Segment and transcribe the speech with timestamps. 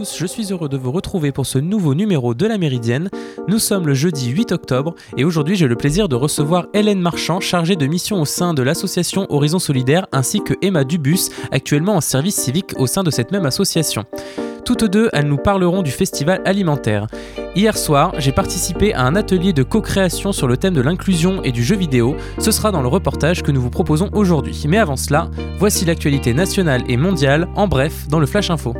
[0.00, 3.10] je suis heureux de vous retrouver pour ce nouveau numéro de la Méridienne.
[3.46, 7.40] Nous sommes le jeudi 8 octobre et aujourd'hui j'ai le plaisir de recevoir Hélène Marchand,
[7.40, 12.00] chargée de mission au sein de l'association Horizon Solidaire, ainsi que Emma Dubus, actuellement en
[12.00, 14.04] service civique au sein de cette même association.
[14.64, 17.06] Toutes deux, elles nous parleront du festival alimentaire.
[17.54, 21.52] Hier soir, j'ai participé à un atelier de co-création sur le thème de l'inclusion et
[21.52, 22.16] du jeu vidéo.
[22.38, 24.64] Ce sera dans le reportage que nous vous proposons aujourd'hui.
[24.68, 28.74] Mais avant cela, voici l'actualité nationale et mondiale, en bref, dans le Flash Info.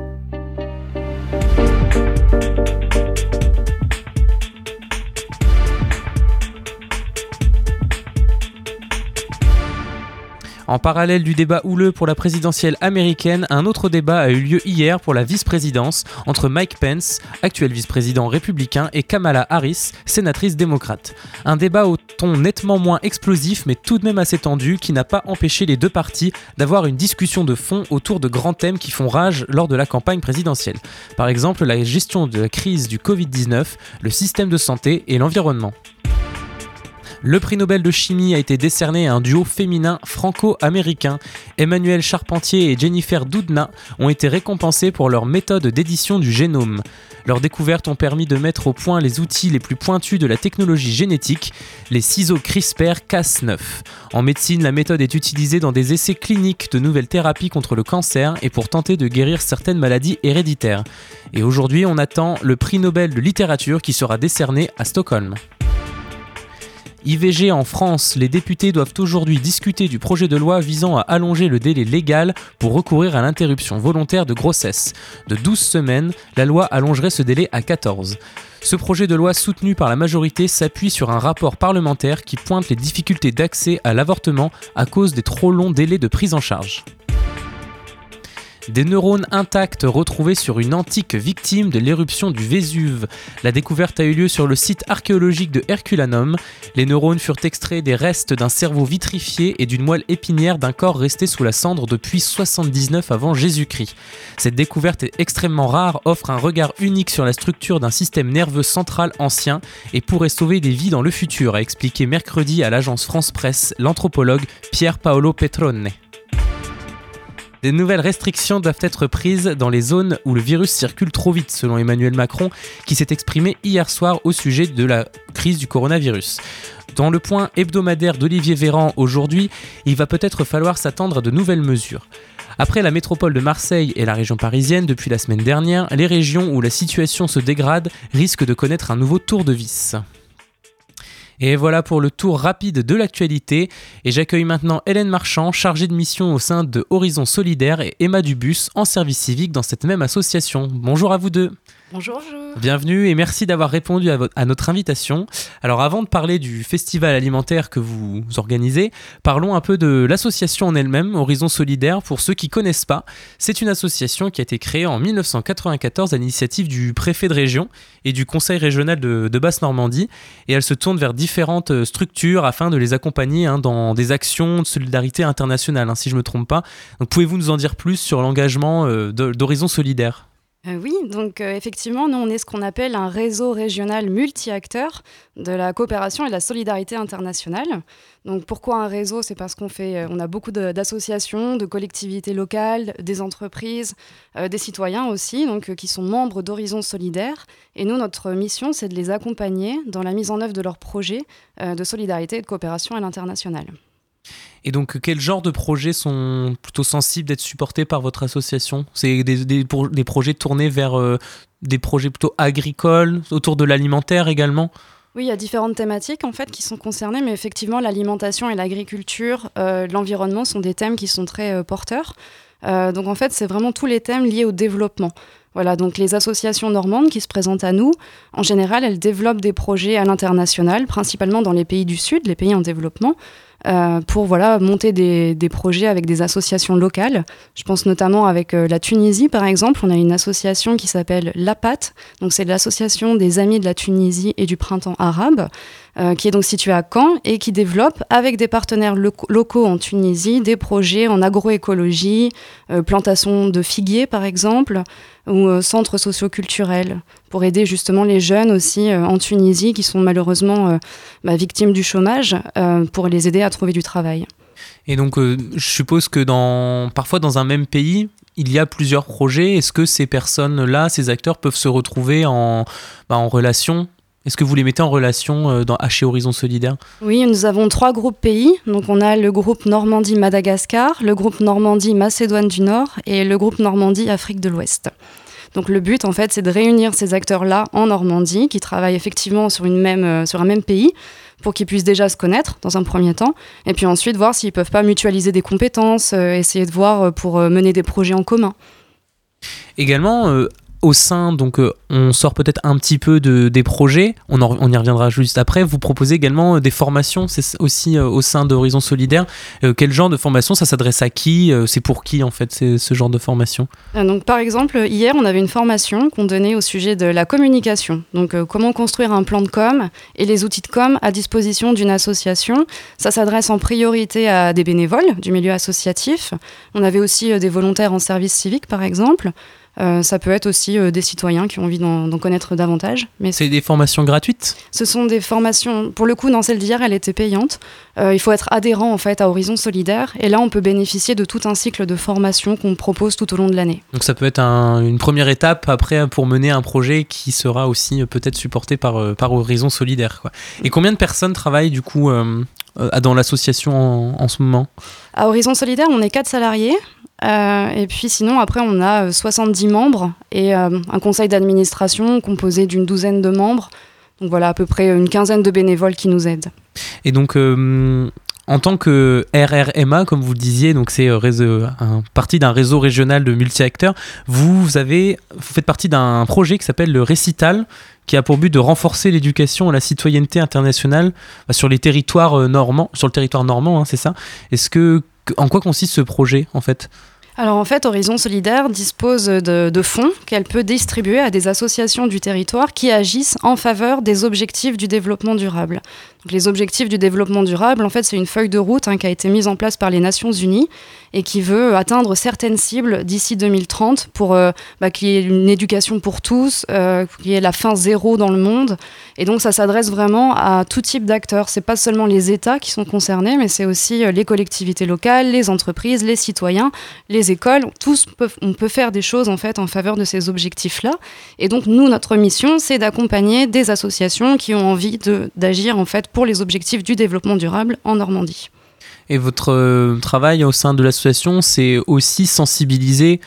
[10.72, 14.66] En parallèle du débat houleux pour la présidentielle américaine, un autre débat a eu lieu
[14.66, 21.14] hier pour la vice-présidence entre Mike Pence, actuel vice-président républicain, et Kamala Harris, sénatrice démocrate.
[21.44, 25.04] Un débat au ton nettement moins explosif mais tout de même assez tendu qui n'a
[25.04, 28.92] pas empêché les deux partis d'avoir une discussion de fond autour de grands thèmes qui
[28.92, 30.78] font rage lors de la campagne présidentielle.
[31.18, 35.74] Par exemple la gestion de la crise du Covid-19, le système de santé et l'environnement.
[37.24, 41.20] Le prix Nobel de chimie a été décerné à un duo féminin franco-américain.
[41.56, 43.70] Emmanuel Charpentier et Jennifer Doudna
[44.00, 46.82] ont été récompensés pour leur méthode d'édition du génome.
[47.24, 50.36] Leurs découvertes ont permis de mettre au point les outils les plus pointus de la
[50.36, 51.52] technologie génétique,
[51.92, 53.56] les ciseaux CRISPR-Cas9.
[54.14, 57.84] En médecine, la méthode est utilisée dans des essais cliniques de nouvelles thérapies contre le
[57.84, 60.82] cancer et pour tenter de guérir certaines maladies héréditaires.
[61.32, 65.36] Et aujourd'hui, on attend le prix Nobel de littérature qui sera décerné à Stockholm.
[67.04, 71.48] IVG en France, les députés doivent aujourd'hui discuter du projet de loi visant à allonger
[71.48, 74.92] le délai légal pour recourir à l'interruption volontaire de grossesse.
[75.26, 78.18] De 12 semaines, la loi allongerait ce délai à 14.
[78.60, 82.68] Ce projet de loi soutenu par la majorité s'appuie sur un rapport parlementaire qui pointe
[82.68, 86.84] les difficultés d'accès à l'avortement à cause des trop longs délais de prise en charge.
[88.68, 93.08] Des neurones intacts retrouvés sur une antique victime de l'éruption du Vésuve.
[93.42, 96.36] La découverte a eu lieu sur le site archéologique de Herculanum.
[96.76, 100.96] Les neurones furent extraits des restes d'un cerveau vitrifié et d'une moelle épinière d'un corps
[100.96, 103.96] resté sous la cendre depuis 79 avant Jésus-Christ.
[104.36, 108.62] Cette découverte est extrêmement rare, offre un regard unique sur la structure d'un système nerveux
[108.62, 109.60] central ancien
[109.92, 113.74] et pourrait sauver des vies dans le futur, a expliqué mercredi à l'agence France Presse
[113.78, 115.90] l'anthropologue Pierre Paolo Petrone.
[117.62, 121.52] Des nouvelles restrictions doivent être prises dans les zones où le virus circule trop vite,
[121.52, 122.50] selon Emmanuel Macron,
[122.86, 126.38] qui s'est exprimé hier soir au sujet de la crise du coronavirus.
[126.96, 129.48] Dans le point hebdomadaire d'Olivier Véran aujourd'hui,
[129.86, 132.08] il va peut-être falloir s'attendre à de nouvelles mesures.
[132.58, 136.52] Après la métropole de Marseille et la région parisienne depuis la semaine dernière, les régions
[136.52, 139.94] où la situation se dégrade risquent de connaître un nouveau tour de vis.
[141.40, 143.68] Et voilà pour le tour rapide de l'actualité.
[144.04, 148.22] Et j'accueille maintenant Hélène Marchand, chargée de mission au sein de Horizon Solidaire, et Emma
[148.22, 150.68] Dubus, en service civique dans cette même association.
[150.70, 151.50] Bonjour à vous deux.
[151.92, 152.22] Bonjour.
[152.56, 155.26] Bienvenue et merci d'avoir répondu à, notre invitation.
[155.62, 158.90] Alors avant de parler du festival alimentaire que vous organisez,
[159.22, 163.04] parlons un peu de l'association en elle-même, Horizon Solidaire, pour ceux qui connaissent pas.
[163.36, 167.68] C'est une association qui a été créée en 1994 à l'initiative du préfet de région
[168.06, 170.08] et du conseil régional de, Basse-Normandie
[170.48, 174.62] et elle se tourne vers différentes structures afin de les accompagner hein, dans des actions
[174.62, 176.62] de solidarité internationale, hein, si je ne me trompe pas.
[177.10, 180.28] Pouvez-vous nous en dire plus sur l'engagement euh, d'Horizon Solidaire?
[180.68, 185.02] Euh, oui, donc euh, effectivement, nous, on est ce qu'on appelle un réseau régional multi-acteurs
[185.36, 187.82] de la coopération et de la solidarité internationale.
[188.24, 189.22] Donc pourquoi un réseau?
[189.22, 193.94] C'est parce qu'on fait, euh, on a beaucoup d'associations, de, collectivités locales, des entreprises,
[194.50, 197.46] des citoyens aussi, donc qui sont membres d'Horizon Solidaire.
[197.74, 200.78] Et nous, notre mission, c'est de les accompagner dans la mise en œuvre de leurs
[200.78, 201.22] projets
[201.60, 203.66] de solidarité et de coopération à l'international.
[204.64, 208.84] Et donc, quel genre de projets sont plutôt sensibles d'être supportés par votre association?
[208.94, 209.64] C'est des,
[210.04, 211.18] projets tournés vers euh,
[211.62, 214.70] des projets plutôt agricoles, autour de l'alimentaire également?
[215.14, 218.54] Oui, il y a différentes thématiques en fait qui sont concernées, mais effectivement l'alimentation et
[218.54, 222.14] l'agriculture, euh, l'environnement sont des thèmes qui sont très euh, porteurs.
[222.62, 225.12] donc en fait, c'est vraiment tous les thèmes liés au développement.
[225.54, 227.92] Voilà, donc les associations normandes qui se présentent à nous,
[228.32, 232.36] en général, elles développent des projets à l'international, principalement dans les pays du Sud, les
[232.36, 233.16] pays en développement.
[233.66, 237.24] Euh, pour voilà, monter des, des, projets avec des associations locales.
[237.54, 239.80] Je pense notamment avec euh, la Tunisie, par exemple.
[239.84, 244.34] On a une association qui s'appelle l'APAT, donc c'est l'association des Amis de la Tunisie
[244.36, 245.48] et du Printemps arabe,
[245.98, 249.78] euh, qui est donc située à Caen et qui développe avec des partenaires locaux en
[249.78, 252.30] Tunisie des projets en agroécologie,
[252.86, 254.82] plantation de figuiers, par exemple,
[255.26, 260.78] ou centres socioculturels pour aider justement les jeunes aussi en Tunisie qui sont malheureusement
[261.24, 262.36] bah, victimes du chômage,
[262.92, 264.26] pour les aider à trouver du travail.
[264.86, 268.66] Et donc, euh, je suppose que dans, parfois dans un même pays, il y a
[268.66, 269.54] plusieurs projets.
[269.54, 272.64] Est-ce que ces personnes-là, ces acteurs peuvent se retrouver en,
[273.08, 273.88] bah, en relation
[274.24, 276.76] est-ce que vous les mettez en relation euh, dans, chez Horizon Solidaire?
[277.00, 278.54] Oui, nous avons trois groupes pays.
[278.66, 284.40] Donc on a le groupe Normandie-Madagascar, le groupe Normandie-Macédoine du Nord et le groupe Normandie-Afrique
[284.40, 284.90] de l'Ouest.
[285.54, 289.50] Donc le but, en fait, c'est de réunir ces acteurs-là en Normandie, qui travaillent effectivement
[289.50, 290.92] sur, une même, euh, sur un même pays,
[291.42, 293.34] pour qu'ils puissent déjà se connaître dans un premier temps,
[293.66, 297.12] et puis ensuite voir s'ils ne peuvent pas mutualiser des compétences, euh, essayer de voir
[297.12, 298.54] pour mener des projets en commun.
[299.76, 300.46] Également,
[300.82, 304.76] au sein, donc euh, on sort peut-être un petit peu de, des projets, on, y
[304.76, 305.62] reviendra juste après.
[305.62, 309.26] Vous proposez également euh, des formations, c'est aussi euh, au sein d'Horizon Solidaire.
[309.76, 313.10] quel genre de formation ça s'adresse à qui C'est pour qui en fait ce genre
[313.10, 313.68] de formation?
[313.94, 318.02] Donc par exemple, hier on avait une formation qu'on donnait au sujet de la communication.
[318.12, 321.90] Donc comment construire un plan de com et les outils de com à disposition d'une
[321.90, 322.66] association.
[322.98, 326.34] Ça s'adresse en priorité à des bénévoles du milieu associatif.
[326.74, 329.30] On avait aussi des volontaires en service civique par exemple.
[329.80, 333.08] Euh, ça peut être aussi euh, des citoyens qui ont envie d'en connaître davantage.
[333.20, 334.56] Mais c'est des formations gratuites?
[334.70, 337.58] Ce sont des formations, pour le coup, dans celle d'hier, elle était payante.
[337.98, 341.14] Euh, il faut être adhérent en fait à Horizon Solidaire, et là, on peut bénéficier
[341.14, 343.82] de tout un cycle de formation qu'on propose tout au long de l'année.
[343.92, 348.04] Donc ça peut être une première étape après pour mener un projet qui sera aussi
[348.06, 350.20] peut-être supporté par, par Horizon Solidaire.
[350.20, 350.32] Quoi.
[350.64, 352.10] Et combien de personnes travaillent du coup
[353.02, 354.66] dans l'association en, en ce moment
[355.14, 356.76] À Horizon Solidaire, on est quatre salariés.
[357.24, 362.20] Euh, et puis sinon, après, on a 70 euh, membres et euh, un conseil d'administration
[362.20, 363.70] composé d'une douzaine de membres.
[364.20, 366.50] Donc voilà, à peu près une quinzaine de bénévoles qui nous aident.
[367.04, 367.36] Et donc,
[368.52, 373.32] en tant que RRMA, comme vous le disiez, c'est un partie d'un réseau régional de
[373.32, 373.94] multi-acteurs,
[374.26, 377.64] vous, faites partie d'un projet qui s'appelle le Récital,
[378.06, 381.12] qui a pour but de renforcer l'éducation et la citoyenneté internationale
[381.48, 384.12] bah, sur les territoires normands, sur le territoire normand, hein, c'est ça.
[384.50, 385.02] Est-ce que
[385.38, 386.90] en quoi consiste ce projet en fait?
[387.38, 392.20] Alors en fait, Horizon Solidaire dispose de, fonds qu'elle peut distribuer à des associations du
[392.20, 395.80] territoire qui agissent en faveur des objectifs du développement durable.
[396.24, 399.06] Donc, les objectifs du développement durable, en fait, c'est une feuille de route hein, qui
[399.06, 400.68] a été mise en place par les Nations Unies
[401.12, 405.48] et qui veut atteindre certaines cibles d'ici 2030 pour euh, bah, qu'il y ait une
[405.48, 408.76] éducation pour tous, euh, qu'il y ait la fin zéro dans le monde.
[409.18, 411.48] Et donc ça s'adresse vraiment à tout type d'acteurs.
[411.48, 415.30] C'est pas seulement les États qui sont concernés, mais c'est aussi euh, les collectivités locales,
[415.30, 416.70] les entreprises, les citoyens,
[417.08, 417.62] les écoles.
[417.80, 420.92] Tous peuvent, on peut faire des choses en fait en faveur de ces objectifs-là.
[421.38, 424.98] Et donc nous, notre mission, c'est d'accompagner des associations qui ont envie
[425.36, 428.50] d'agir en fait pour les objectifs du développement durable en Normandie.
[429.08, 433.20] Et votre euh, travail au sein de l'association, c'est aussi sensibiliser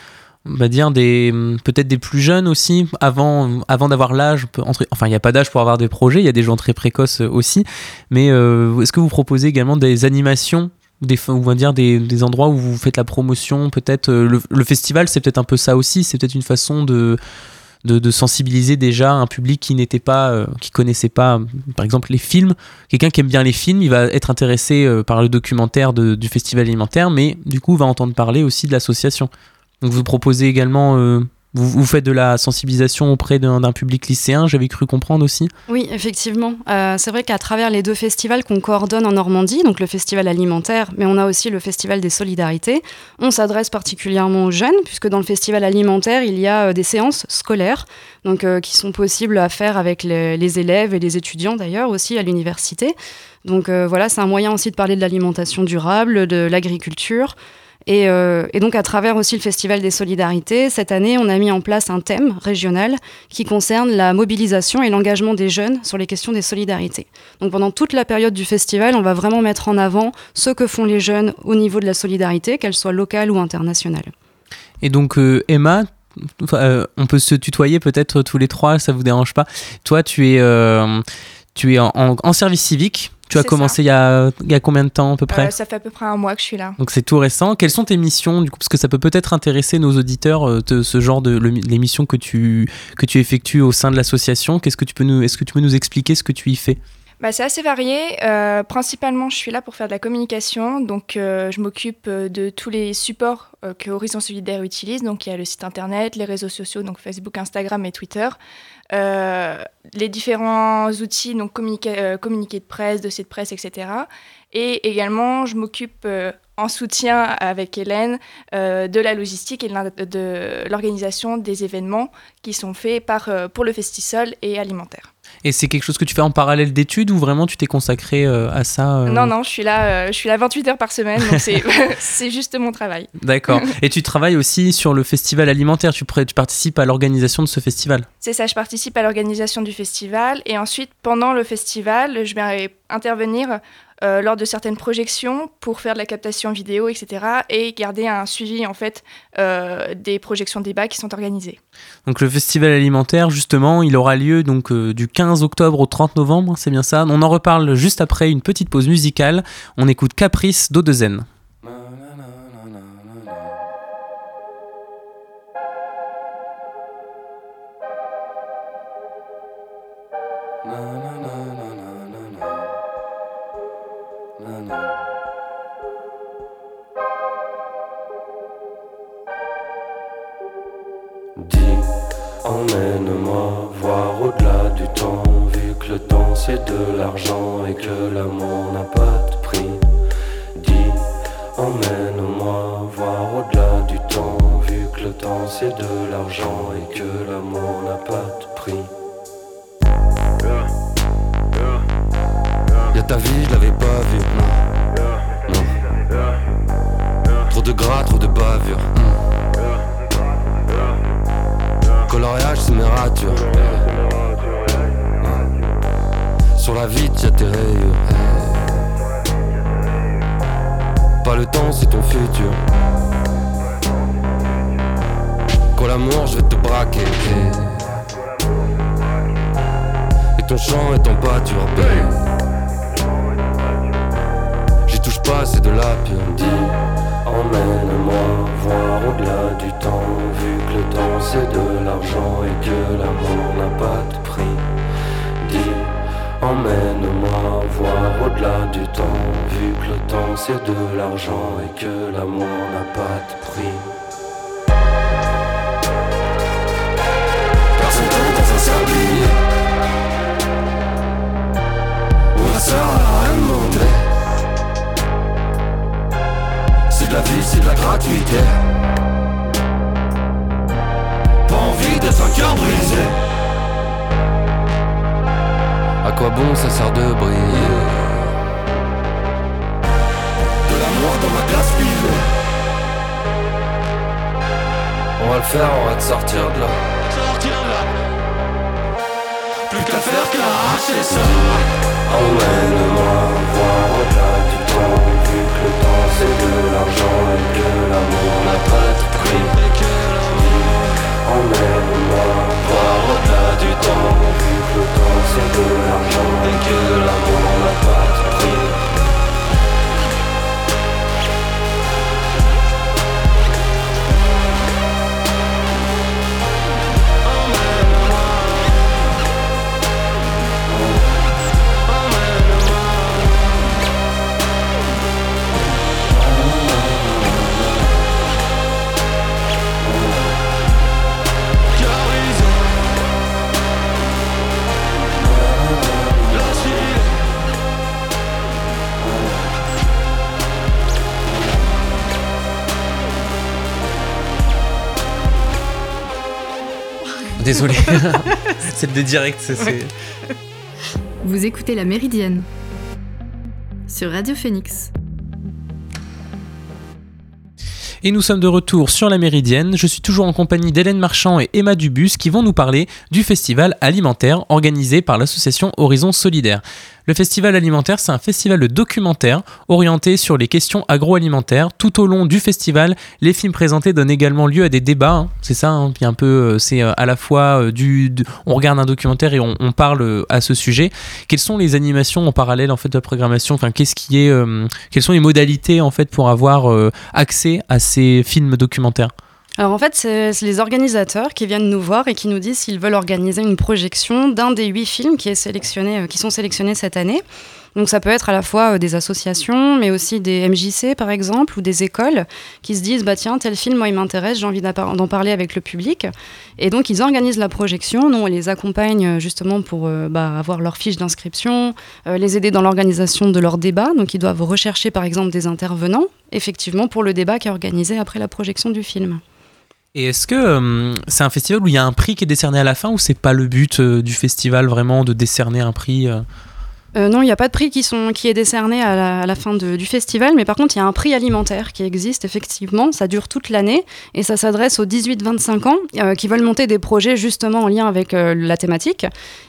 [0.48, 1.34] on va dire des
[1.64, 4.46] peut-être des plus jeunes aussi avant avant d'avoir l'âge
[4.92, 6.56] enfin il n'y a pas d'âge pour avoir des projets il y a des gens
[6.56, 7.64] très précoces aussi
[8.12, 10.70] mais euh, est-ce que vous proposez également des animations
[11.02, 14.64] des on va dire des, des, endroits où vous faites la promotion peut-être euh, le,
[14.64, 17.18] festival c'est peut-être un peu ça aussi c'est peut-être une façon de
[17.84, 21.40] de, sensibiliser déjà un public qui n'était pas, euh, qui connaissait pas,
[21.76, 22.56] par exemple, les films.
[22.90, 26.28] Quelqu'un qui aime bien les films, il va être intéressé euh, par le documentaire du
[26.28, 29.30] festival alimentaire, mais du coup, va entendre parler aussi de l'association.
[29.84, 30.98] Donc, vous proposez également
[31.56, 36.56] vous, faites de la sensibilisation auprès d'un public lycéen, j'avais cru comprendre aussi Oui, effectivement.
[36.70, 40.28] Euh, c'est vrai qu'à travers les deux festivals qu'on coordonne en Normandie, donc le festival
[40.28, 42.84] alimentaire, mais on a aussi le festival des solidarités,
[43.20, 46.84] on s'adresse particulièrement aux jeunes, puisque dans le festival alimentaire, il y a euh, des
[46.84, 47.86] séances scolaires,
[48.26, 52.18] donc euh, qui sont possibles à faire avec les, élèves et les étudiants d'ailleurs aussi
[52.18, 52.96] à l'université.
[53.46, 57.36] Donc voilà, c'est un moyen aussi de parler de l'alimentation durable, de l'agriculture.
[57.88, 61.52] Euh, et, donc à travers aussi le Festival des Solidarités, cette année, on a mis
[61.52, 62.96] en place un thème régional
[63.30, 67.06] qui concerne la mobilisation et l'engagement des jeunes sur les questions des solidarités.
[67.42, 70.68] Donc pendant toute la période du festival, on va vraiment mettre en avant ce que
[70.68, 74.12] font les jeunes au niveau de la solidarité, qu'elle soit locale ou internationale.
[74.82, 75.84] Et donc euh, Emma,
[76.54, 79.46] euh, on peut se tutoyer peut-être tous les trois, ça vous dérange pas
[79.84, 80.42] Toi, tu es,
[81.54, 84.84] tu es en service civique tu as commencé il y a, il y a, combien
[84.84, 86.46] de temps à peu près euh, Ça fait à peu près un mois que je
[86.46, 86.76] suis là.
[86.78, 87.56] Donc c'est tout récent.
[87.56, 88.58] Quelles sont tes missions du coup?
[88.58, 92.06] Parce que ça peut peut-être intéresser nos auditeurs euh, de ce genre de les missions
[92.06, 94.60] que tu, que tu effectues au sein de l'association.
[94.60, 96.56] Qu'est-ce que tu peux nous, est-ce que tu peux nous expliquer ce que tu y
[96.56, 96.78] fais?
[97.20, 98.24] Bah, c'est assez varié.
[98.24, 100.80] Euh, principalement, je suis là pour faire de la communication.
[100.80, 105.02] Donc, je m'occupe de tous les supports que Horizon Solidaire utilise.
[105.04, 108.30] Donc, il y a le site internet, les réseaux sociaux, donc Facebook, Instagram et Twitter.
[108.94, 113.88] Euh, les différents outils, donc communiqué, euh, de presse, dossier de presse, etc.
[114.54, 118.20] Et également, je m'occupe euh, en soutien avec Hélène
[118.54, 122.12] de la logistique et de l'organisation des événements
[122.44, 123.06] qui sont faits
[123.54, 125.15] pour le Festisol et alimentaire.
[125.46, 128.26] Et c'est quelque chose que tu fais en parallèle d'études ou vraiment tu t'es consacré
[128.26, 130.92] euh, à ça euh Non, non, je suis là, je suis là 28 heures par
[130.92, 131.62] semaine, donc c'est
[132.32, 133.08] juste mon travail.
[133.22, 133.62] D'accord.
[133.84, 137.60] Et tu travailles aussi sur le festival alimentaire, tu, tu participes à l'organisation de ce
[137.60, 138.06] festival?
[138.20, 142.74] C'est ça, je participe à l'organisation du festival et ensuite pendant le festival, je vais
[142.90, 143.60] intervenir
[144.06, 147.26] euh, lors de certaines projections pour faire de la captation vidéo, etc.
[147.50, 149.04] et garder un suivi en fait
[149.40, 151.60] euh, des projections débat qui sont organisées.
[152.06, 156.18] Donc le festival alimentaire, justement, il aura lieu donc euh, du 15 octobre au 30
[156.18, 157.06] novembre, c'est bien ça.
[157.10, 159.44] On en reparle juste après une petite pause musicale.
[159.76, 161.26] On écoute Caprice d'Odezen.
[186.46, 189.72] C'est de l'argent et que l'amour n'a pas de prix.
[190.58, 190.92] Dis,
[191.58, 194.38] emmène-moi voir au-delà du temps,
[194.68, 198.84] vu que le temps c'est de l'argent et que l'amour n'a pas de prix.
[202.94, 204.75] Y'a ta vie, je l'avais pas vu, non.
[216.88, 217.32] Vitre, y'a.
[221.24, 222.52] Pas le temps, c'est ton futur.
[225.76, 227.00] Quoi l'amour, je vais te braquer.
[230.38, 231.66] Et ton chant est en pâture,
[234.86, 236.20] J'y touche pas, c'est de la pure.
[237.26, 240.04] Emmène-moi voir au-delà du temps,
[240.40, 244.56] vu que le temps c'est de l'argent et que l'amour n'a pas de prix.
[246.52, 252.58] Emmène-moi voir au-delà du temps, vu que le temps c'est de l'argent et que l'amour
[252.74, 253.78] n'a pas de prix.
[257.80, 259.32] Personne dans un sablier.
[262.38, 264.06] On va à rien demander
[267.16, 268.40] la vie c'est de la gratuité
[271.48, 273.25] Pas envie d'être un cœur brisé
[276.16, 277.76] quoi bon ça sert de briller.
[280.70, 282.22] De l'amour dans ma glace privée
[285.24, 286.72] On va le faire, on va te sortir de là.
[287.10, 287.82] Sortir de là.
[289.70, 291.24] Plus qu'à faire qu'à arracher ça.
[292.18, 293.16] Emmène-moi
[293.56, 298.58] voir au-delà du temps Vu que le temps c'est de l'argent et que l'amour n'a
[298.70, 299.46] pas de prix.
[301.36, 302.28] Emmène-moi
[302.70, 304.35] voir au-delà du temps
[347.46, 347.76] Désolé.
[348.74, 349.40] c'est le direct.
[351.26, 352.42] Vous écoutez La Méridienne
[353.88, 354.92] sur Radio Phoenix.
[358.08, 359.76] Et nous sommes de retour sur la Méridienne.
[359.76, 363.24] Je suis toujours en compagnie d'Hélène Marchand et Emma Dubus qui vont nous parler du
[363.24, 366.62] festival alimentaire organisé par l'association Horizon Solidaire.
[367.08, 371.70] Le festival alimentaire, c'est un festival de documentaire orienté sur les questions agroalimentaires.
[371.78, 375.12] Tout au long du festival, les films présentés donnent également lieu à des débats.
[375.12, 375.30] Hein.
[375.42, 375.94] C'est ça, hein.
[376.02, 378.14] un peu, euh, c'est euh, à la fois euh, du,
[378.48, 380.90] on regarde un documentaire et on, parle à ce sujet.
[381.28, 383.58] Quelles sont les animations en parallèle en fait de la programmation?
[383.58, 384.34] Qu'est-ce qui est,
[384.90, 389.10] quelles sont les modalités en fait pour avoir accès à ces films documentaires
[389.58, 392.80] alors en fait, c'est les organisateurs qui viennent nous voir et qui nous disent s'ils
[392.80, 396.76] veulent organiser une projection d'un des huit films qui, est sélectionné, euh, qui sont sélectionnés
[396.76, 397.22] cette année.
[397.76, 401.10] Donc ça peut être à la fois euh, des associations, mais aussi des MJC par
[401.10, 402.26] exemple, ou des écoles
[402.62, 405.56] qui se disent bah tiens tel film moi il m'intéresse, j'ai envie d'en parler avec
[405.56, 406.08] le public,
[406.58, 408.10] et donc ils organisent la projection.
[408.10, 411.74] Nous on les accompagne euh, justement pour bah, avoir leur fiche d'inscription,
[412.06, 413.90] les aider dans l'organisation de leur débat.
[413.98, 417.98] Donc ils doivent rechercher par exemple des intervenants, effectivement pour le débat qui est organisé
[417.98, 419.20] après la projection du film.
[419.96, 422.28] Et est-ce que euh, c'est un festival où il y a un prix qui est
[422.28, 425.62] décerné à la fin ou c'est pas le but euh, du festival vraiment de décerner
[425.62, 426.20] un prix euh?
[426.96, 429.36] Euh, non, il n'y a pas de prix qui, sont, qui est décerné à la,
[429.36, 432.92] fin du festival, mais par contre, il y a un prix alimentaire qui existe effectivement.
[432.92, 433.84] Ça dure toute l'année
[434.14, 437.86] et ça s'adresse aux 18-25 ans euh, qui veulent monter des projets justement en lien
[437.86, 439.06] avec euh, la thématique.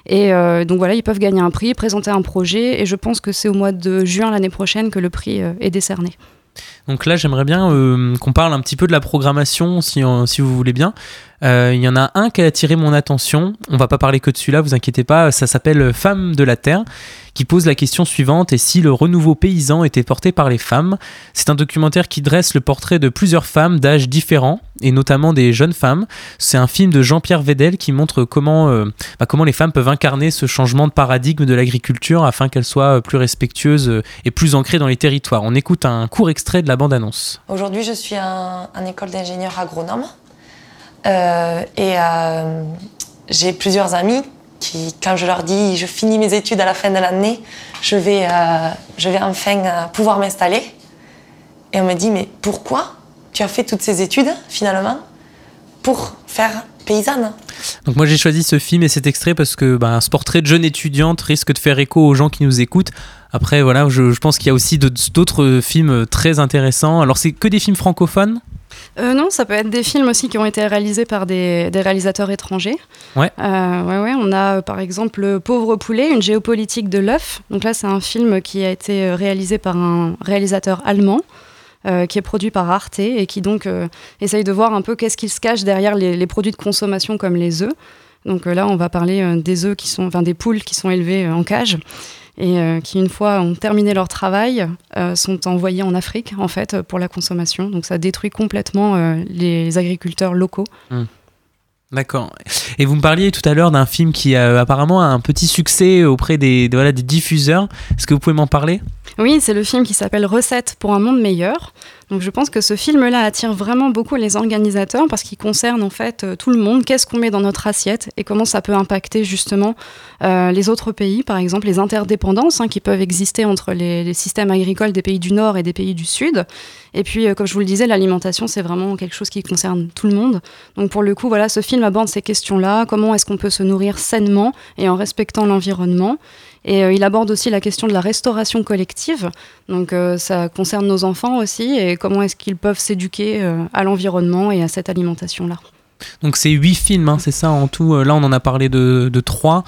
[0.07, 0.31] Et
[0.67, 3.49] donc voilà, ils peuvent gagner un prix, présenter un projet, et je pense que c'est
[3.49, 6.17] au mois de juin l'année prochaine que le prix est décerné.
[6.89, 10.25] Donc là, j'aimerais bien euh, qu'on parle un petit peu de la programmation, si, euh,
[10.39, 10.95] vous voulez bien.
[11.43, 13.55] Euh, Il y en a un qui a attiré mon attention.
[13.69, 15.33] On va pas parler que de celui-là, vous inquiétez pas.
[15.33, 16.85] Ça s'appelle Femmes de la Terre,
[17.35, 20.97] qui pose la question suivante et si le renouveau paysan était porté par les femmes?
[21.35, 25.53] C'est un documentaire qui dresse le portrait de plusieurs femmes d'âges différents et notamment des
[25.53, 26.07] jeunes femmes.
[26.39, 28.87] C'est un film de Jean-Pierre Vedel qui montre comment, euh,
[29.19, 33.01] bah, comment les femmes peuvent incarner ce changement de paradigme de l'agriculture afin qu'elle soit
[33.01, 35.43] plus respectueuse euh, et plus ancrée dans les territoires.
[35.43, 37.41] On écoute un court extrait de la bande-annonce.
[37.49, 40.05] Aujourd'hui, je suis en école d'ingénieur agronome
[41.07, 42.65] Euh, et euh,
[43.29, 44.23] j'ai plusieurs amis
[44.59, 47.39] qui, quand je leur dis je finis mes études à la fin de l'année,
[47.81, 50.63] je vais, euh, je vais enfin euh, pouvoir m'installer.
[51.73, 52.96] Et on me dit mais pourquoi?
[53.37, 54.99] Tu as fait toutes ces études finalement
[55.83, 57.33] pour faire paysanne
[57.85, 60.47] Donc moi j'ai choisi ce film et cet extrait parce que bah, ce portrait de
[60.47, 62.93] jeune étudiante risque de faire écho aux gens qui nous écoutent.
[63.33, 67.03] Après voilà, je, je pense qu'il y a aussi d'autres- films très intéressants.
[67.03, 68.41] Alors c'est que des films francophones?
[68.99, 71.83] Euh, non, ça peut être des films aussi qui ont été réalisés par des, des
[71.83, 72.79] réalisateurs étrangers.
[73.17, 73.31] Ouais.
[73.39, 74.15] Euh, ouais, ouais.
[74.19, 77.43] On a euh, par exemple Le Pauvre Poulet, une géopolitique de l'œuf.
[77.51, 81.21] Donc là, c'est un film qui a été réalisé par un réalisateur allemand.
[81.87, 83.87] Euh, qui est produit par Arte et qui donc euh,
[84.21, 87.37] essaye de voir un peu qu'est-ce qu'il se cache derrière les, produits de consommation comme
[87.37, 87.73] les œufs.
[88.25, 90.91] Donc euh, là, on va parler des œufs qui sont, enfin des poules qui sont
[90.91, 91.79] élevées en cage
[92.39, 94.69] et qui, une fois ont terminé leur travail,
[95.15, 97.71] sont envoyés en Afrique, en fait, pour la consommation.
[97.71, 100.67] Donc ça détruit complètement les agriculteurs locaux.
[101.93, 102.33] D'accord.
[102.79, 106.03] Et vous me parliez tout à l'heure d'un film qui a apparemment un petit succès
[106.03, 107.69] auprès des, de- voilà, des diffuseurs.
[107.97, 108.81] Est-ce que vous pouvez m'en parler?
[109.19, 111.73] Oui, c'est le film qui s'appelle Recettes pour un monde meilleur.
[112.11, 115.91] Donc je pense que ce film-là attire vraiment beaucoup les organisateurs parce qu'il concerne en
[115.91, 116.85] fait euh, tout le monde.
[116.85, 119.75] Qu'est-ce qu'on met dans notre assiette et comment ça peut impacter justement
[120.23, 124.51] euh, les autres pays, par exemple les interdépendances hein, qui peuvent exister entre les, systèmes
[124.51, 126.47] agricoles des pays du Nord et des pays du Sud.
[126.95, 129.89] Et puis, euh, comme je vous le disais, l'alimentation, c'est vraiment quelque chose qui concerne
[129.89, 130.41] tout le monde.
[130.77, 132.87] Donc pour le coup, voilà, ce film aborde ces questions-là.
[132.87, 136.19] Comment est-ce qu'on peut se nourrir sainement et en respectant l'environnement
[136.67, 139.31] et euh, il aborde aussi la question de la restauration collective.
[139.69, 143.85] Donc euh, ça concerne nos enfants aussi et comment est-ce qu'ils peuvent s'éduquer euh, à
[143.85, 145.57] l'environnement et à cette alimentation-là.
[146.23, 147.97] Donc c'est huit films, hein, c'est ça en tout.
[148.03, 149.65] Là on en a parlé de, trois.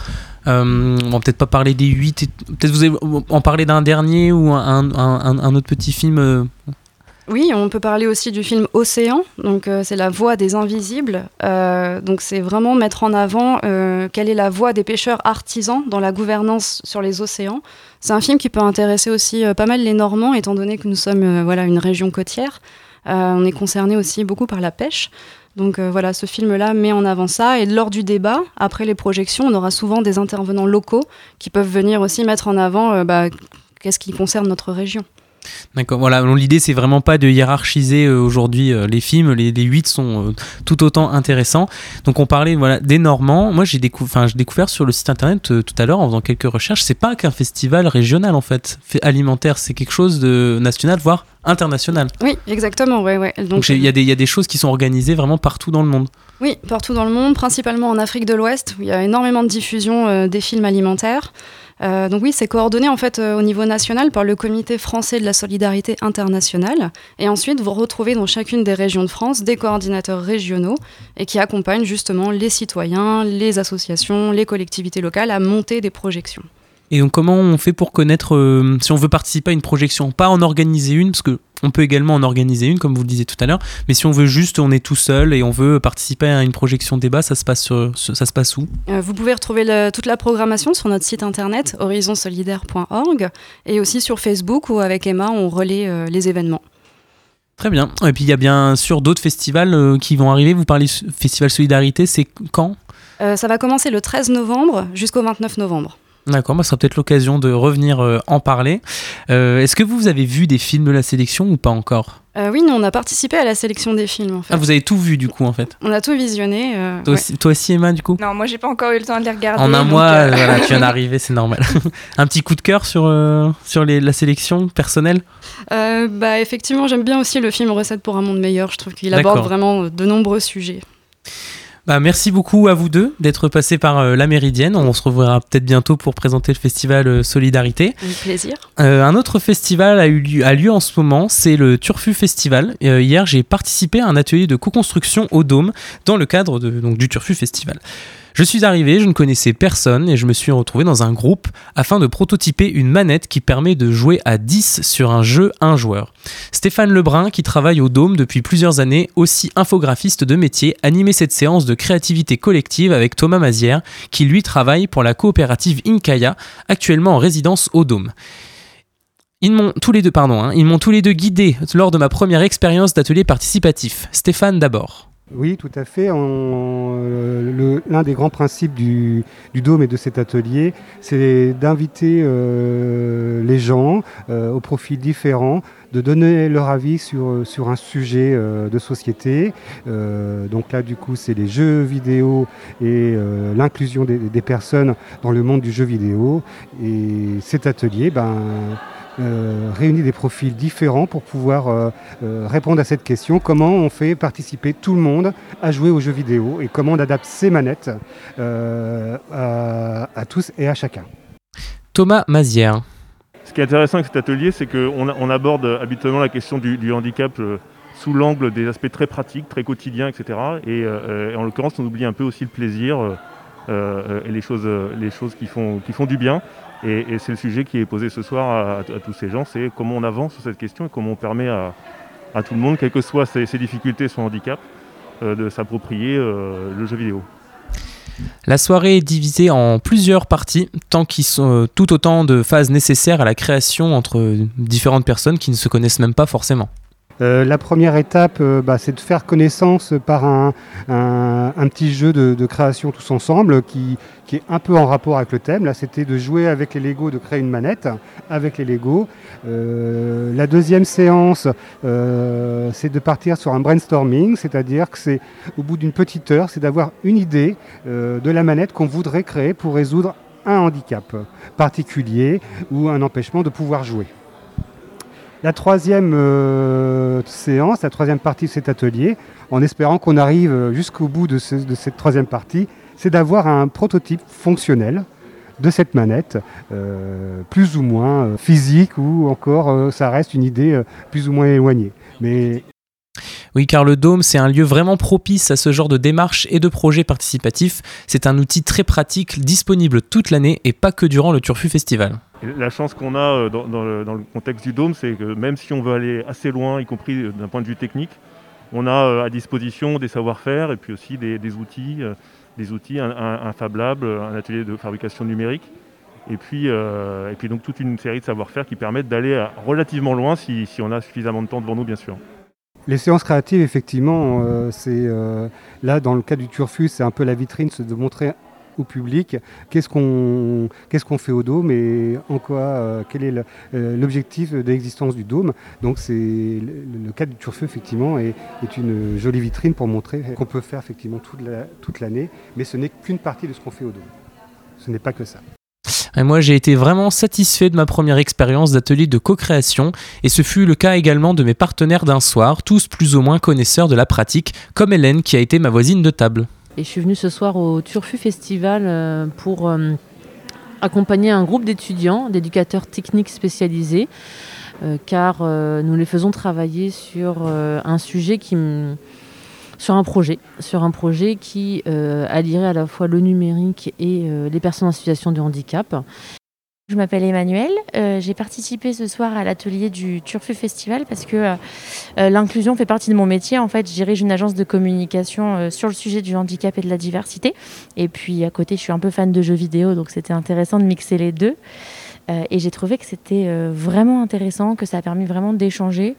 [0.46, 2.28] Euh, on va peut-être pas parler des huit.
[2.58, 6.48] Peut-être vous en parler d'un dernier ou un, autre petit film.
[7.30, 11.28] Oui, on peut parler aussi du film Océan, donc euh, c'est la voix des invisibles.
[11.44, 15.82] Euh, donc c'est vraiment mettre en avant euh, quelle est la voix des pêcheurs artisans
[15.86, 17.60] dans la gouvernance sur les océans.
[18.00, 20.96] C'est un film qui peut intéresser aussi pas mal les Normands, étant donné que nous
[20.96, 22.60] sommes voilà une région côtière.
[23.04, 25.10] On est concerné aussi beaucoup par la pêche.
[25.56, 27.58] Donc voilà, ce film-là met en avant ça.
[27.58, 31.02] Et lors du débat, après les projections, on aura souvent des intervenants locaux
[31.40, 33.24] qui peuvent venir aussi mettre en avant bah,
[33.80, 35.02] qu'est-ce qui concerne notre région.
[35.74, 39.62] D'accord, voilà, l'idée c'est vraiment pas de hiérarchiser euh, aujourd'hui euh, les films, les, les
[39.62, 40.32] 8 sont euh,
[40.64, 41.68] tout autant intéressants.
[42.04, 45.74] Donc on parlait voilà, des Normands, moi j'ai décou découvert sur le site internet tout
[45.78, 49.58] à l'heure en faisant quelques recherches, c'est pas qu'un festival régional en fait, fait alimentaire,
[49.58, 52.08] c'est quelque chose de national, voire international.
[52.22, 53.02] Oui, exactement.
[53.02, 53.32] Ouais, ouais.
[53.48, 55.70] Donc il y, a des- il y a des choses qui sont organisées vraiment partout
[55.70, 56.08] dans le monde.
[56.40, 59.42] Oui, partout dans le monde, principalement en Afrique de l'Ouest, où il y a énormément
[59.42, 61.32] de diffusion des films alimentaires.
[61.82, 65.20] Euh, donc oui, c'est coordonné en fait euh, au niveau national par le Comité français
[65.20, 66.90] de la solidarité internationale.
[67.18, 70.76] Et ensuite, vous retrouvez dans chacune des régions de France des coordinateurs régionaux
[71.16, 76.42] et qui accompagnent justement les citoyens, les associations, les collectivités locales à monter des projections.
[76.90, 80.10] Et donc comment on fait pour connaître euh, si on veut participer à une projection,
[80.10, 83.06] pas en organiser une parce que on peut également en organiser une comme vous le
[83.08, 85.50] disiez tout à l'heure, mais si on veut juste on est tout seul et on
[85.50, 88.66] veut participer à une projection débat, ça se passe sur, ça se passe où?
[88.88, 93.28] Euh, vous pouvez retrouver le- toute la programmation sur notre site internet horizonsolidaire.org
[93.66, 96.62] et aussi sur Facebook où avec Emma on relaie euh, les événements.
[97.56, 97.90] Très bien.
[98.06, 100.54] Et puis il y a bien sûr d'autres festivals qui vont arriver.
[100.54, 102.76] Vous parlez Festival Solidarité, c'est quand?
[103.18, 105.98] Ça va commencer le 13 novembre jusqu'au 29 novembre.
[106.28, 108.80] D'accord, bah, ça sera peut-être l'occasion de revenir euh, en parler.
[109.30, 112.22] Euh, est-ce que vous avez vu des films de la sélection ou pas encore?
[112.36, 114.52] Euh, Oui, nous on a participé à la sélection des films en fait.
[114.54, 115.76] Ah, vous avez tout vu du coup en fait?
[115.82, 116.74] On a tout visionné.
[117.04, 118.16] toi, aussi, toi, aussi, Emma, du coup?
[118.20, 119.62] Non, moi j'ai pas encore eu le temps de les regarder.
[119.62, 121.60] En un mois, voilà, tu viens d'arriver, c'est normal.
[122.18, 123.12] un petit coup de cœur sur,
[123.64, 125.22] sur les, la sélection personnelle?
[125.70, 128.70] Bah, Effectivement, j'aime bien aussi le film Recette pour un monde meilleur.
[128.70, 130.80] Je trouve qu'il aborde vraiment de nombreux sujets.
[131.88, 134.76] Bah, merci beaucoup à vous deux d'être passés par euh, la Méridienne.
[134.76, 137.94] On se reverra peut-être bientôt pour présenter le festival euh, Solidarité.
[138.02, 138.52] Avec plaisir.
[138.78, 142.12] Euh, un autre festival a, eu lieu, a lieu en ce moment, c'est le Turfu
[142.12, 142.76] Festival.
[142.82, 145.72] hier, j'ai participé à un atelier de co-construction au Dôme
[146.04, 147.78] dans le cadre de, donc, du Turfu Festival.
[148.38, 151.48] Je suis arrivé, je ne connaissais personne et je me suis retrouvé dans un groupe
[151.74, 155.76] afin de prototyper une manette qui permet de jouer à 10 sur un jeu un
[155.76, 156.14] joueur.
[156.52, 161.32] Stéphane Lebrun, qui travaille au Dôme depuis plusieurs années, aussi infographiste de métier, animait cette
[161.32, 166.36] séance de créativité collective avec Thomas Mazière, qui lui travaille pour la coopérative Inkaya,
[166.68, 168.12] actuellement en résidence au Dôme.
[169.40, 171.98] Ils m'ont tous les deux, pardon, hein, ils m'ont tous les deux guidé lors de
[171.98, 174.06] ma première expérience d'atelier participatif.
[174.12, 175.07] Stéphane d'abord.
[175.34, 176.08] Oui, tout à fait.
[176.10, 183.58] Euh, l'un des grands principes du, Dôme et de cet atelier, c'est d'inviter euh, les
[183.58, 185.62] gens euh, aux profils différents,
[185.92, 189.52] de donner leur avis sur, un sujet de société.
[189.86, 192.46] donc là, du coup, c'est les jeux vidéo
[192.82, 193.16] et
[193.56, 196.42] l'inclusion des, des, personnes dans le monde du jeu vidéo.
[196.82, 198.36] Et cet atelier, ben,
[199.20, 201.90] euh, réunir des profils différents pour pouvoir euh,
[202.22, 205.98] euh, répondre à cette question comment on fait participer tout le monde à jouer aux
[205.98, 207.90] jeux vidéo et comment on adapte ces manettes
[208.38, 211.04] à, tous et à chacun?
[211.92, 212.82] Thomas Mazière.
[213.44, 216.92] Ce qui est intéressant avec cet atelier, c'est qu'on on aborde habituellement la question du,
[216.92, 217.40] handicap
[217.94, 220.38] sous l'angle des aspects très pratiques, très quotidiens, etc.
[220.64, 220.86] Et,
[221.36, 223.18] en l'occurrence, on oublie un peu aussi le plaisir
[223.68, 224.68] et les choses,
[225.00, 226.40] les choses qui, font, qui font du bien.
[226.84, 229.96] Et, c'est le sujet qui est posé ce soir à, tous ces gens, c'est comment
[229.96, 231.74] on avance sur cette question et comment on permet à,
[232.44, 234.60] tout le monde, quelles que soient ses, difficultés, son handicap,
[235.22, 237.22] euh, de s'approprier euh, le jeu vidéo.
[238.46, 242.70] La soirée est divisée en plusieurs parties, tant qu'ils sont euh, tout autant de phases
[242.70, 246.68] nécessaires à la création entre différentes personnes qui ne se connaissent même pas forcément.
[247.20, 250.52] Euh, la première étape, euh, bah, c'est de faire connaissance par un,
[251.68, 253.98] petit jeu de, création tous ensemble qui,
[254.32, 255.64] est un peu en rapport avec le thème.
[255.64, 257.88] Là, c'était de jouer avec les Lego, de créer une manette
[258.30, 259.08] avec les Lego.
[259.46, 261.48] Euh, la deuxième séance,
[261.82, 265.20] c'est de partir sur un brainstorming, c'est-à-dire que c'est
[265.56, 269.54] au bout d'une petite heure, c'est d'avoir une idée de la manette qu'on voudrait créer
[269.54, 270.14] pour résoudre
[270.46, 271.16] un handicap
[271.56, 274.06] particulier ou un empêchement de pouvoir jouer.
[275.44, 279.16] La troisième euh, séance, la troisième partie de cet atelier,
[279.52, 285.04] en espérant qu'on arrive jusqu'au bout de, cette troisième partie, c'est d'avoir un prototype fonctionnel
[285.60, 286.38] de cette manette,
[286.72, 290.80] euh, plus ou moins euh, physique ou encore ça reste une idée
[291.12, 291.92] plus ou moins éloignée.
[292.20, 292.64] Mais
[293.54, 296.60] oui, car le Dôme, c'est un lieu vraiment propice à ce genre de démarches et
[296.60, 297.82] de projets participatifs.
[298.06, 302.18] C'est un outil très pratique, disponible toute l'année et pas que durant le Turfu Festival.
[302.42, 305.82] La chance qu'on a euh, dans, le, contexte du Dôme, c'est que même si on
[305.82, 308.10] veut aller assez loin, y compris euh, d'un point de vue technique,
[308.72, 311.98] on a euh, à disposition des savoir-faire et puis aussi des, outils,
[312.56, 315.62] des outils, un, Fab Lab, un atelier de fabrication numérique,
[316.30, 316.68] et puis,
[317.48, 321.42] donc toute une série de savoir-faire qui permettent d'aller relativement loin si on a suffisamment
[321.42, 322.18] de temps devant nous, bien sûr.
[322.88, 325.48] Les séances créatives, effectivement, euh, c'est euh,
[325.82, 328.32] là dans le cas du Turfus, c'est un peu la vitrine, de montrer
[328.78, 329.36] au public
[329.68, 335.24] qu'est-ce qu'on fait au dôme et en quoi euh, quel est l'objectif de l'existence du
[335.24, 335.52] dôme.
[335.82, 340.62] Donc le, cas du Turfus effectivement est, est, une jolie vitrine pour montrer qu'on peut
[340.62, 344.02] faire effectivement toute l'année, mais ce n'est qu'une partie de ce qu'on fait au dôme.
[344.78, 345.40] Ce n'est pas que ça.
[346.24, 350.66] Moi, j'ai été vraiment satisfait de ma première expérience d'atelier de co-création, et ce fut
[350.66, 354.04] le cas également de mes partenaires d'un soir, tous plus ou moins connaisseurs de la
[354.04, 356.48] pratique, comme Hélène qui a été ma voisine de table.
[356.76, 359.94] Et je suis venue ce soir au Turfu Festival euh, pour euh,
[360.80, 364.08] accompagner un groupe d'étudiants, d'éducateurs techniques spécialisés,
[364.82, 368.96] euh, car nous les faisons travailler sur un sujet qui me
[369.78, 374.24] sur un projet, sur un projet qui euh, allierait à la fois le numérique et
[374.24, 376.04] euh, les personnes en situation de handicap.
[376.88, 377.70] Je m'appelle Emmanuel.
[377.96, 381.56] Euh, j'ai participé ce soir à l'atelier du Turfu Festival parce que
[382.16, 383.58] l'inclusion fait partie de mon métier.
[383.58, 386.88] En fait, je dirige une agence de communication sur le sujet du handicap et de
[386.88, 387.54] la diversité.
[387.98, 390.78] Et puis à côté, je suis un peu fan de jeux vidéo, donc c'était intéressant
[390.78, 391.56] de mixer les deux.
[392.30, 396.16] Euh, et j'ai trouvé que c'était euh, vraiment intéressant, que ça a permis vraiment d'échanger.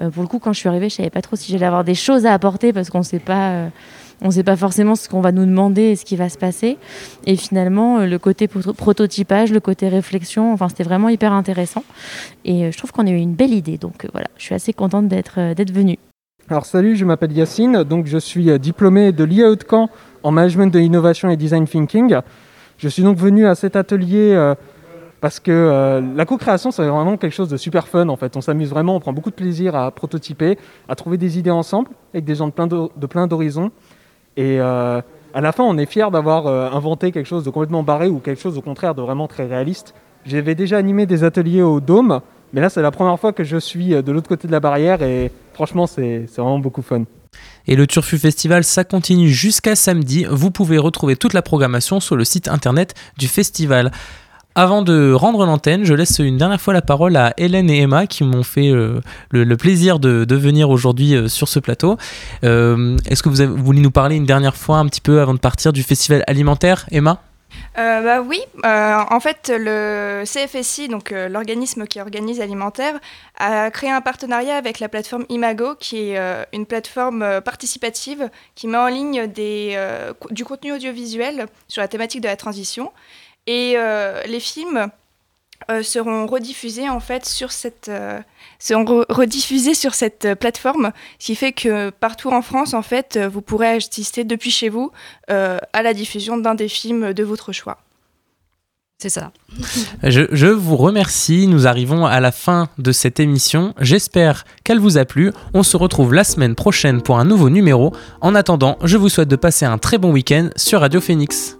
[0.00, 1.84] Euh, pour le coup, quand je suis arrivée, je savais pas trop si j'allais avoir
[1.84, 3.70] des choses à apporter parce qu'on ne sait pas
[4.22, 6.78] ne forcément ce qu'on va nous demander et ce qui va se passer.
[7.26, 11.84] Et finalement, le côté prototypage, le côté réflexion, enfin, c'était vraiment hyper intéressant.
[12.44, 13.76] Et je trouve qu'on a eu une belle idée.
[13.76, 15.98] Donc voilà, je suis assez contente d'être venue.
[16.48, 19.88] Alors salut, je m'appelle Yacine, donc je suis diplômé de l'IA Haute-Camp
[20.22, 22.16] en management de l'innovation et design thinking.
[22.76, 24.54] Je suis donc venu à cet atelier
[25.20, 28.36] parce que euh, la co-création, c'est vraiment quelque chose de super fun en fait.
[28.36, 31.90] On s'amuse vraiment, on prend beaucoup de plaisir à prototyper, à trouver des idées ensemble
[32.14, 33.70] avec des gens de plein d'horizons.
[34.36, 35.00] Et euh,
[35.34, 38.18] à la fin, on est fier d'avoir euh, inventé quelque chose de complètement barré ou
[38.18, 39.94] quelque chose au contraire de vraiment très réaliste.
[40.24, 42.20] J'avais déjà animé des ateliers au Dôme,
[42.52, 45.02] mais là, c'est la première fois que je suis de l'autre côté de la barrière
[45.02, 47.04] et franchement, c'est vraiment beaucoup fun.
[47.66, 50.26] Et le Turfu Festival, ça continue jusqu'à samedi.
[50.28, 53.92] Vous pouvez retrouver toute la programmation sur le site internet du festival.
[54.56, 58.08] Avant de rendre l'antenne, je laisse une dernière fois la parole à Hélène et Emma
[58.08, 61.96] qui m'ont fait euh, le, plaisir de, venir aujourd'hui euh, sur ce plateau.
[62.42, 65.38] Euh, est-ce que vous, voulez nous parler une dernière fois un petit peu avant de
[65.38, 67.22] partir du festival alimentaire, Emma?
[67.76, 72.94] Bah oui, en fait le CFSI, donc l'organisme qui organise Alimentaire,
[73.38, 78.78] a créé un partenariat avec la plateforme Imago, qui est une plateforme participative qui met
[78.78, 79.26] en ligne
[80.30, 82.92] du contenu audiovisuel sur la thématique de la transition.
[83.46, 84.88] Et euh, les films
[85.70, 88.20] euh, seront rediffusés en fait sur cette euh,
[88.58, 93.40] seront rediffusés sur cette plateforme, ce qui fait que partout en France en fait vous
[93.40, 94.92] pourrez assister depuis chez vous
[95.28, 97.78] à la diffusion d'un des films de votre choix.
[99.00, 99.32] C'est ça.
[100.02, 101.46] Je, je, vous remercie.
[101.46, 103.72] Nous arrivons à la fin de cette émission.
[103.80, 105.32] J'espère qu'elle vous a plu.
[105.54, 107.94] On se retrouve la semaine prochaine pour un nouveau numéro.
[108.20, 111.59] En attendant, je vous souhaite de passer un très bon week-end sur Radio Phoenix.